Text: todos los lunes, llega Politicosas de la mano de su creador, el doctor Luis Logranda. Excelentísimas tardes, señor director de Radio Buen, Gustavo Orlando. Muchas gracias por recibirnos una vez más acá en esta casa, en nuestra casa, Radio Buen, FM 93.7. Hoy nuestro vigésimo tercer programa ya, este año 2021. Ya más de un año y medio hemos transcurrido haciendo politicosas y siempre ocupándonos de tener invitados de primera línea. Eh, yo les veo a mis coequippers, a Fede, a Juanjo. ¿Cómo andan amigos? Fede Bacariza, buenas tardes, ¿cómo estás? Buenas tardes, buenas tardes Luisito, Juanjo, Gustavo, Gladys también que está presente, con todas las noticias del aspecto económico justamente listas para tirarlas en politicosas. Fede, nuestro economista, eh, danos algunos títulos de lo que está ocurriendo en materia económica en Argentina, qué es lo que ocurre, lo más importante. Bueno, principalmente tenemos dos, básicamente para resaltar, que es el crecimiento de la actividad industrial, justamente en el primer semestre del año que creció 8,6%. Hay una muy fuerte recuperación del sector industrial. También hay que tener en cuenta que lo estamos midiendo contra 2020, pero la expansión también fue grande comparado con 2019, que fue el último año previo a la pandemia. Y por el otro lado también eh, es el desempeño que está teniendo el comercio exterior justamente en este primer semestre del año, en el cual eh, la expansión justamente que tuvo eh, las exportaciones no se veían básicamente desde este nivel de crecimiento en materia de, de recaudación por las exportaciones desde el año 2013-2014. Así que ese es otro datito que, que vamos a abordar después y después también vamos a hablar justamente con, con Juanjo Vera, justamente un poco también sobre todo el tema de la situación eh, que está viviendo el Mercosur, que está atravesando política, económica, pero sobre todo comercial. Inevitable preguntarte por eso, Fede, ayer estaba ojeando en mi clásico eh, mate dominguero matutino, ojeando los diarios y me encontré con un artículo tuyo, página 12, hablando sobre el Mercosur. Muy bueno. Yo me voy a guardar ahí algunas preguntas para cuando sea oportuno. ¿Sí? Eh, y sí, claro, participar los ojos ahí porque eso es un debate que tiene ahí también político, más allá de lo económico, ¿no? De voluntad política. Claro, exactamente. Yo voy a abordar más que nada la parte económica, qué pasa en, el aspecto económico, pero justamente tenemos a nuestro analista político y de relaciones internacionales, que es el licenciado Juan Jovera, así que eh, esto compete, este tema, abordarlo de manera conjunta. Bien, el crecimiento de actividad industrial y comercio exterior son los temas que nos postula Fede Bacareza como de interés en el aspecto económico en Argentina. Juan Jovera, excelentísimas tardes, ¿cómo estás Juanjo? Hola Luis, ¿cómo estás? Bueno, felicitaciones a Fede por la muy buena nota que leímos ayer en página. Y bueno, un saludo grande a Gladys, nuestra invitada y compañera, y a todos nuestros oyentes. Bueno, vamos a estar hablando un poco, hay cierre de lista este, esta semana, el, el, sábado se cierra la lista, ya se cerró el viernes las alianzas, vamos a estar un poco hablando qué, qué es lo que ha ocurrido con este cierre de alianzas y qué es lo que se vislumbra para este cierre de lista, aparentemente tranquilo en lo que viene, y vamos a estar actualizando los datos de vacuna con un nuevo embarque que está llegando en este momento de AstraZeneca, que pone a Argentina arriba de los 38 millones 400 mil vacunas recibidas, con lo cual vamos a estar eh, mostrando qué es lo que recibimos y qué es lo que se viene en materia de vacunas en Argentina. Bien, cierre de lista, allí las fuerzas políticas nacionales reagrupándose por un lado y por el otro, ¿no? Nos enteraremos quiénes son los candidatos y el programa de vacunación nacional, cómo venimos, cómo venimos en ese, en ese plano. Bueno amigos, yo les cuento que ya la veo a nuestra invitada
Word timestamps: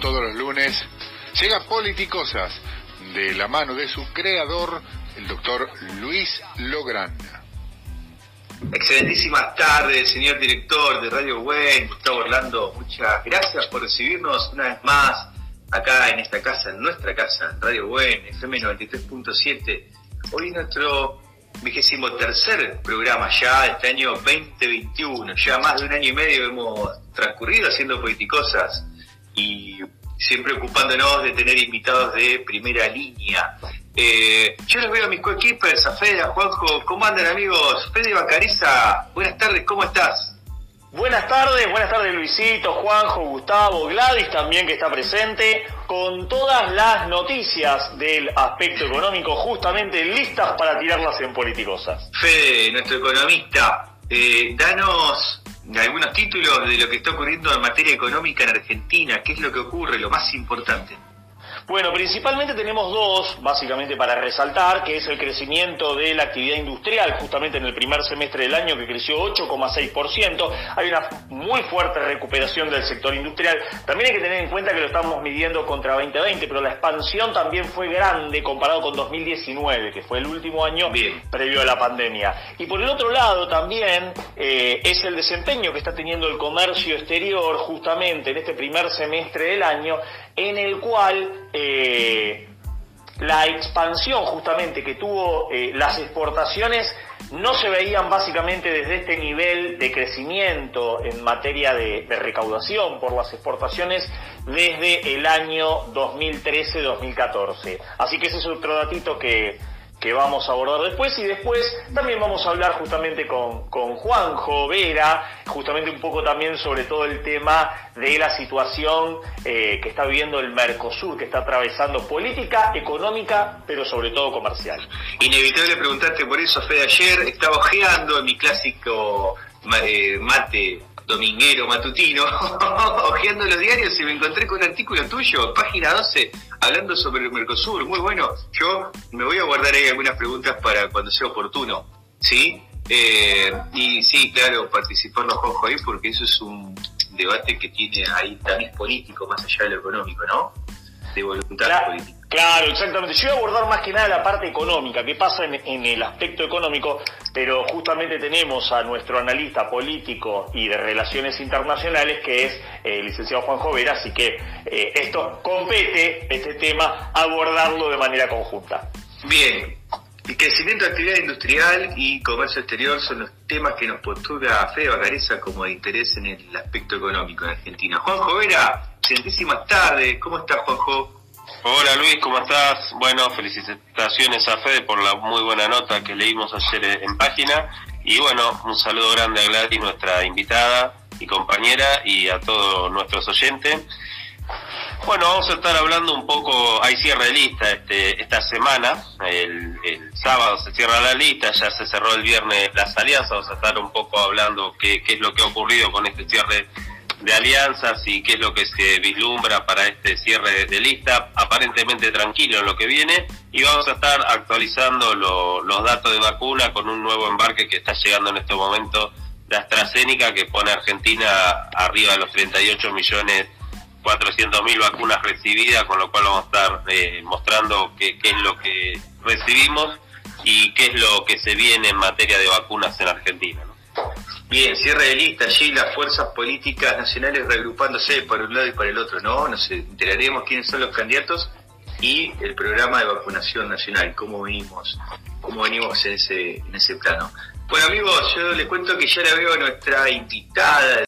todos 0.00 0.22
los 0.22 0.34
lunes, 0.34 0.82
llega 1.40 1.60
Politicosas 1.68 2.52
de 3.14 3.34
la 3.34 3.48
mano 3.48 3.74
de 3.74 3.86
su 3.86 4.02
creador, 4.12 4.80
el 5.16 5.28
doctor 5.28 5.68
Luis 6.00 6.40
Logranda. 6.56 7.42
Excelentísimas 8.72 9.54
tardes, 9.56 10.10
señor 10.10 10.38
director 10.38 11.02
de 11.02 11.10
Radio 11.10 11.40
Buen, 11.40 11.86
Gustavo 11.88 12.18
Orlando. 12.18 12.72
Muchas 12.76 13.22
gracias 13.24 13.66
por 13.66 13.82
recibirnos 13.82 14.50
una 14.54 14.68
vez 14.68 14.84
más 14.84 15.28
acá 15.70 16.08
en 16.08 16.20
esta 16.20 16.40
casa, 16.40 16.70
en 16.70 16.80
nuestra 16.80 17.14
casa, 17.14 17.56
Radio 17.60 17.88
Buen, 17.88 18.24
FM 18.26 18.58
93.7. 18.58 19.84
Hoy 20.32 20.50
nuestro 20.50 21.20
vigésimo 21.62 22.10
tercer 22.12 22.80
programa 22.82 23.28
ya, 23.38 23.66
este 23.66 23.88
año 23.88 24.12
2021. 24.12 25.34
Ya 25.36 25.58
más 25.58 25.78
de 25.78 25.86
un 25.86 25.92
año 25.92 26.08
y 26.08 26.12
medio 26.14 26.44
hemos 26.46 27.12
transcurrido 27.12 27.68
haciendo 27.68 28.00
politicosas 28.00 28.86
y 29.34 29.80
siempre 30.18 30.54
ocupándonos 30.54 31.22
de 31.22 31.32
tener 31.32 31.58
invitados 31.58 32.14
de 32.14 32.42
primera 32.46 32.88
línea. 32.88 33.56
Eh, 33.96 34.56
yo 34.66 34.80
les 34.80 34.90
veo 34.90 35.06
a 35.06 35.08
mis 35.08 35.20
coequippers, 35.20 35.86
a 35.86 35.96
Fede, 35.96 36.20
a 36.20 36.28
Juanjo. 36.28 36.84
¿Cómo 36.84 37.04
andan 37.04 37.26
amigos? 37.26 37.90
Fede 37.92 38.14
Bacariza, 38.14 39.08
buenas 39.14 39.36
tardes, 39.38 39.64
¿cómo 39.64 39.82
estás? 39.84 40.36
Buenas 40.92 41.28
tardes, 41.28 41.70
buenas 41.70 41.88
tardes 41.88 42.12
Luisito, 42.12 42.72
Juanjo, 42.72 43.20
Gustavo, 43.20 43.86
Gladys 43.86 44.28
también 44.30 44.66
que 44.66 44.72
está 44.72 44.90
presente, 44.90 45.62
con 45.86 46.28
todas 46.28 46.72
las 46.72 47.06
noticias 47.06 47.96
del 47.96 48.28
aspecto 48.34 48.86
económico 48.86 49.36
justamente 49.36 50.04
listas 50.04 50.54
para 50.58 50.80
tirarlas 50.80 51.20
en 51.20 51.32
politicosas. 51.32 52.10
Fede, 52.20 52.72
nuestro 52.72 52.96
economista, 52.96 53.98
eh, 54.08 54.56
danos 54.56 55.40
algunos 55.78 56.12
títulos 56.12 56.68
de 56.68 56.78
lo 56.78 56.88
que 56.88 56.96
está 56.96 57.10
ocurriendo 57.10 57.52
en 57.54 57.60
materia 57.60 57.94
económica 57.94 58.44
en 58.44 58.50
Argentina, 58.50 59.22
qué 59.22 59.32
es 59.32 59.40
lo 59.40 59.52
que 59.52 59.60
ocurre, 59.60 59.98
lo 59.98 60.10
más 60.10 60.32
importante. 60.34 60.96
Bueno, 61.70 61.92
principalmente 61.92 62.54
tenemos 62.54 62.90
dos, 62.90 63.38
básicamente 63.42 63.96
para 63.96 64.16
resaltar, 64.16 64.82
que 64.82 64.96
es 64.96 65.06
el 65.06 65.16
crecimiento 65.16 65.94
de 65.94 66.16
la 66.16 66.24
actividad 66.24 66.56
industrial, 66.56 67.12
justamente 67.20 67.58
en 67.58 67.64
el 67.64 67.72
primer 67.72 68.02
semestre 68.02 68.42
del 68.42 68.56
año 68.56 68.76
que 68.76 68.88
creció 68.88 69.16
8,6%. 69.32 70.50
Hay 70.74 70.88
una 70.88 71.08
muy 71.28 71.62
fuerte 71.70 72.00
recuperación 72.00 72.70
del 72.70 72.82
sector 72.82 73.14
industrial. 73.14 73.56
También 73.86 74.10
hay 74.10 74.16
que 74.16 74.20
tener 74.20 74.42
en 74.42 74.50
cuenta 74.50 74.74
que 74.74 74.80
lo 74.80 74.86
estamos 74.86 75.22
midiendo 75.22 75.64
contra 75.64 75.94
2020, 75.94 76.48
pero 76.48 76.60
la 76.60 76.70
expansión 76.70 77.32
también 77.32 77.64
fue 77.66 77.86
grande 77.86 78.42
comparado 78.42 78.80
con 78.82 78.96
2019, 78.96 79.92
que 79.92 80.02
fue 80.02 80.18
el 80.18 80.26
último 80.26 80.64
año 80.64 80.90
previo 81.30 81.60
a 81.60 81.64
la 81.64 81.78
pandemia. 81.78 82.34
Y 82.58 82.66
por 82.66 82.82
el 82.82 82.88
otro 82.88 83.12
lado 83.12 83.46
también 83.46 84.12
eh, 84.34 84.80
es 84.82 85.04
el 85.04 85.14
desempeño 85.14 85.72
que 85.72 85.78
está 85.78 85.94
teniendo 85.94 86.26
el 86.26 86.36
comercio 86.36 86.96
exterior 86.96 87.58
justamente 87.58 88.30
en 88.30 88.38
este 88.38 88.54
primer 88.54 88.90
semestre 88.90 89.52
del 89.52 89.62
año, 89.62 89.98
en 90.34 90.58
el 90.58 90.80
cual 90.80 91.48
eh, 91.52 91.59
la 93.20 93.46
expansión 93.46 94.24
justamente 94.24 94.82
que 94.82 94.94
tuvo 94.94 95.50
eh, 95.52 95.72
las 95.74 95.98
exportaciones 95.98 96.90
no 97.32 97.54
se 97.54 97.68
veían 97.68 98.08
básicamente 98.08 98.72
desde 98.72 98.96
este 98.96 99.18
nivel 99.18 99.78
de 99.78 99.92
crecimiento 99.92 101.04
en 101.04 101.22
materia 101.22 101.74
de, 101.74 102.02
de 102.02 102.16
recaudación 102.16 102.98
por 102.98 103.12
las 103.12 103.32
exportaciones 103.32 104.10
desde 104.46 105.14
el 105.14 105.26
año 105.26 105.92
2013-2014. 105.92 107.78
Así 107.98 108.18
que 108.18 108.28
ese 108.28 108.38
es 108.38 108.46
otro 108.46 108.74
datito 108.74 109.18
que, 109.18 109.58
que 110.00 110.12
vamos 110.14 110.48
a 110.48 110.52
abordar 110.52 110.80
después 110.80 111.16
y 111.18 111.24
después 111.24 111.60
también 111.94 112.18
vamos 112.18 112.44
a 112.46 112.50
hablar 112.50 112.72
justamente 112.72 113.26
con, 113.26 113.68
con 113.68 113.96
Juanjo 113.96 114.66
Vera, 114.66 115.42
justamente 115.46 115.90
un 115.90 116.00
poco 116.00 116.22
también 116.22 116.56
sobre 116.56 116.84
todo 116.84 117.04
el 117.04 117.22
tema 117.22 117.90
de 117.94 118.18
la 118.18 118.30
situación 118.30 119.18
eh, 119.44 119.78
que 119.82 119.90
está 119.90 120.06
viviendo 120.06 120.40
el 120.40 120.52
Mercosur, 120.52 121.18
que 121.18 121.24
está 121.24 121.40
atravesando 121.40 122.06
política, 122.08 122.72
económica, 122.74 123.58
pero 123.66 123.84
sobre 123.84 124.10
todo 124.10 124.32
comercial. 124.32 124.80
Inevitable 125.20 125.76
preguntarte 125.76 126.24
por 126.24 126.40
eso, 126.40 126.62
Fede, 126.62 126.84
ayer 126.84 127.20
estaba 127.28 127.58
ojeando 127.58 128.18
en 128.18 128.24
mi 128.24 128.38
clásico 128.38 129.36
eh, 129.84 130.16
mate 130.18 130.82
dominguero 131.10 131.66
matutino, 131.66 132.24
ojeando 133.10 133.44
los 133.44 133.58
diarios 133.58 133.98
y 134.00 134.04
me 134.04 134.12
encontré 134.12 134.46
con 134.46 134.58
un 134.58 134.64
artículo 134.64 135.06
tuyo, 135.06 135.52
página 135.52 135.92
12, 135.92 136.30
hablando 136.60 136.96
sobre 136.96 137.24
el 137.24 137.32
Mercosur. 137.32 137.84
Muy 137.84 137.98
bueno. 137.98 138.30
Yo 138.52 138.90
me 139.12 139.24
voy 139.24 139.38
a 139.38 139.42
guardar 139.42 139.74
ahí 139.74 139.88
algunas 139.88 140.16
preguntas 140.16 140.56
para 140.62 140.88
cuando 140.88 141.10
sea 141.10 141.26
oportuno. 141.26 141.84
¿Sí? 142.20 142.62
Eh, 142.88 143.52
y 143.72 144.02
sí, 144.02 144.32
claro, 144.32 144.68
participar 144.68 145.24
los 145.24 145.34
ojos 145.34 145.70
ahí 145.70 145.76
porque 145.84 146.08
eso 146.08 146.24
es 146.24 146.40
un 146.40 146.74
debate 147.12 147.58
que 147.58 147.68
tiene 147.68 148.04
ahí 148.14 148.36
también 148.36 148.72
político, 148.72 149.26
más 149.26 149.44
allá 149.44 149.64
de 149.64 149.70
lo 149.70 149.80
económico, 149.80 150.24
¿no? 150.26 150.52
De 151.14 151.22
voluntad 151.22 151.86
política. 151.86 152.20
Claro, 152.30 152.66
exactamente. 152.66 153.14
Yo 153.14 153.28
voy 153.28 153.36
a 153.36 153.38
abordar 153.38 153.68
más 153.68 153.80
que 153.80 153.92
nada 153.92 154.08
la 154.08 154.22
parte 154.22 154.46
económica, 154.46 155.04
qué 155.04 155.16
pasa 155.16 155.44
en, 155.44 155.84
el 155.84 156.00
aspecto 156.00 156.44
económico, 156.44 157.02
pero 157.34 157.64
justamente 157.64 158.20
tenemos 158.20 158.70
a 158.70 158.84
nuestro 158.84 159.18
analista 159.18 159.68
político 159.68 160.46
y 160.54 160.68
de 160.68 160.76
relaciones 160.76 161.40
internacionales, 161.40 162.20
que 162.24 162.44
es 162.44 162.60
el 162.84 163.06
licenciado 163.06 163.42
Juan 163.42 163.58
Jovera, 163.58 163.94
así 163.94 164.12
que 164.12 164.36
eh, 164.64 164.92
esto 164.94 165.40
compete, 165.42 166.32
este 166.32 166.54
tema, 166.54 167.10
abordarlo 167.12 167.90
de 167.90 167.96
manera 167.96 168.28
conjunta. 168.28 168.88
Bien, 169.24 169.76
el 170.28 170.36
crecimiento 170.36 170.84
de 170.84 170.90
actividad 170.92 171.16
industrial 171.16 171.94
y 171.96 172.22
comercio 172.22 172.60
exterior 172.60 173.00
son 173.00 173.18
los 173.18 173.30
temas 173.48 173.74
que 173.74 173.88
nos 173.88 174.00
postula 174.00 174.70
Fede 174.72 174.88
Bacareza 174.88 175.40
como 175.40 175.64
de 175.64 175.72
interés 175.72 176.16
en 176.16 176.26
el 176.26 176.56
aspecto 176.56 176.94
económico 176.94 177.44
en 177.44 177.50
Argentina. 177.50 177.98
Juan 177.98 178.18
Jovera, 178.18 178.89
excelentísimas 179.10 179.66
tardes, 179.66 180.18
¿cómo 180.20 180.38
estás 180.38 180.58
Juanjo? 180.58 181.20
Hola 181.64 181.96
Luis, 181.96 182.18
¿cómo 182.22 182.38
estás? 182.38 182.92
Bueno, 182.94 183.28
felicitaciones 183.30 184.46
a 184.46 184.56
Fede 184.58 184.82
por 184.82 185.02
la 185.02 185.16
muy 185.16 185.42
buena 185.42 185.66
nota 185.66 186.02
que 186.04 186.14
leímos 186.14 186.52
ayer 186.54 187.02
en 187.02 187.18
página. 187.18 187.68
Y 188.04 188.20
bueno, 188.20 188.62
un 188.64 188.78
saludo 188.78 189.10
grande 189.10 189.40
a 189.40 189.48
Gladys, 189.48 189.80
nuestra 189.80 190.24
invitada 190.24 190.94
y 191.18 191.26
compañera, 191.26 192.02
y 192.04 192.28
a 192.28 192.38
todos 192.38 192.92
nuestros 192.92 193.26
oyentes. 193.28 193.80
Bueno, 195.04 195.26
vamos 195.26 195.50
a 195.50 195.54
estar 195.54 195.76
hablando 195.76 196.14
un 196.14 196.26
poco, 196.26 196.82
hay 196.84 196.96
cierre 196.96 197.26
de 197.26 197.32
lista 197.32 197.68
este, 197.68 198.22
esta 198.22 198.40
semana, 198.42 199.04
el, 199.26 199.76
el, 199.84 200.16
sábado 200.16 200.56
se 200.58 200.72
cierra 200.72 201.00
la 201.00 201.14
lista, 201.14 201.50
ya 201.52 201.70
se 201.70 201.86
cerró 201.86 202.14
el 202.14 202.22
viernes 202.22 202.70
las 202.74 202.96
alianzas, 202.96 203.30
vamos 203.30 203.50
a 203.50 203.54
estar 203.54 203.78
un 203.78 203.90
poco 203.90 204.18
hablando 204.18 204.74
qué, 204.78 205.02
qué 205.02 205.14
es 205.14 205.20
lo 205.20 205.32
que 205.32 205.42
ha 205.42 205.46
ocurrido 205.46 205.90
con 205.90 206.06
este 206.06 206.28
cierre 206.28 206.68
de 207.22 207.32
alianzas 207.32 208.02
y 208.06 208.22
qué 208.22 208.34
es 208.34 208.40
lo 208.40 208.54
que 208.54 208.64
se 208.66 208.98
vislumbra 209.00 209.66
para 209.66 209.86
este 209.86 210.16
cierre 210.16 210.66
de 210.66 210.80
lista, 210.80 211.30
aparentemente 211.34 212.10
tranquilo 212.10 212.60
en 212.60 212.66
lo 212.66 212.76
que 212.76 212.86
viene, 212.86 213.26
y 213.52 213.62
vamos 213.62 213.86
a 213.88 213.92
estar 213.92 214.20
actualizando 214.28 215.14
los 215.14 215.84
datos 215.84 216.12
de 216.12 216.18
vacuna 216.18 216.72
con 216.72 216.88
un 216.88 217.02
nuevo 217.02 217.28
embarque 217.28 217.68
que 217.68 217.78
está 217.78 217.92
llegando 217.92 218.30
en 218.30 218.38
este 218.38 218.54
momento 218.54 219.12
de 219.46 219.56
AstraZeneca, 219.56 220.32
que 220.32 220.46
pone 220.46 220.70
a 220.70 220.74
Argentina 220.74 221.28
arriba 221.74 222.12
de 222.12 222.18
los 222.18 222.32
38 222.32 222.92
millones 222.92 223.46
400 224.02 224.62
mil 224.62 224.78
vacunas 224.78 225.20
recibidas, 225.22 225.84
con 225.84 225.98
lo 225.98 226.10
cual 226.10 226.24
vamos 226.24 226.44
a 226.44 226.46
estar 226.46 226.82
eh, 226.88 227.20
mostrando 227.22 227.92
qué 227.98 228.18
es 228.22 228.36
lo 228.42 228.58
que 228.58 228.98
recibimos 229.22 229.98
y 230.44 230.72
qué 230.74 230.86
es 230.86 230.94
lo 230.94 231.24
que 231.26 231.38
se 231.38 231.54
viene 231.54 231.90
en 231.90 231.96
materia 231.96 232.38
de 232.38 232.48
vacunas 232.48 232.98
en 233.00 233.08
Argentina. 233.08 233.60
Bien, 234.50 234.74
cierre 234.74 235.10
de 235.10 235.14
lista, 235.14 235.44
allí 235.44 235.70
las 235.70 235.94
fuerzas 235.94 236.26
políticas 236.34 236.98
nacionales 236.98 237.46
reagrupándose 237.46 238.22
por 238.22 238.42
un 238.42 238.52
lado 238.52 238.66
y 238.66 238.72
por 238.72 238.84
el 238.84 238.98
otro, 238.98 239.20
¿no? 239.20 239.46
Nos 239.46 239.70
enteraremos 239.70 240.42
quiénes 240.42 240.66
son 240.66 240.80
los 240.80 240.90
candidatos 240.94 241.48
y 242.00 242.32
el 242.40 242.56
programa 242.56 242.98
de 242.98 243.04
vacunación 243.04 243.68
nacional, 243.68 244.12
cómo 244.16 244.42
venimos, 244.42 244.98
cómo 245.40 245.62
venimos 245.62 246.04
en 246.04 246.14
ese, 246.14 246.56
en 246.56 246.74
ese 246.74 246.96
plano. 246.96 247.30
Bueno 247.68 247.86
amigos, 247.86 248.34
yo 248.34 248.50
les 248.50 248.66
cuento 248.66 248.98
que 248.98 249.06
ya 249.06 249.22
la 249.22 249.36
veo 249.36 249.52
a 249.52 249.56
nuestra 249.56 250.10
invitada 250.10 251.04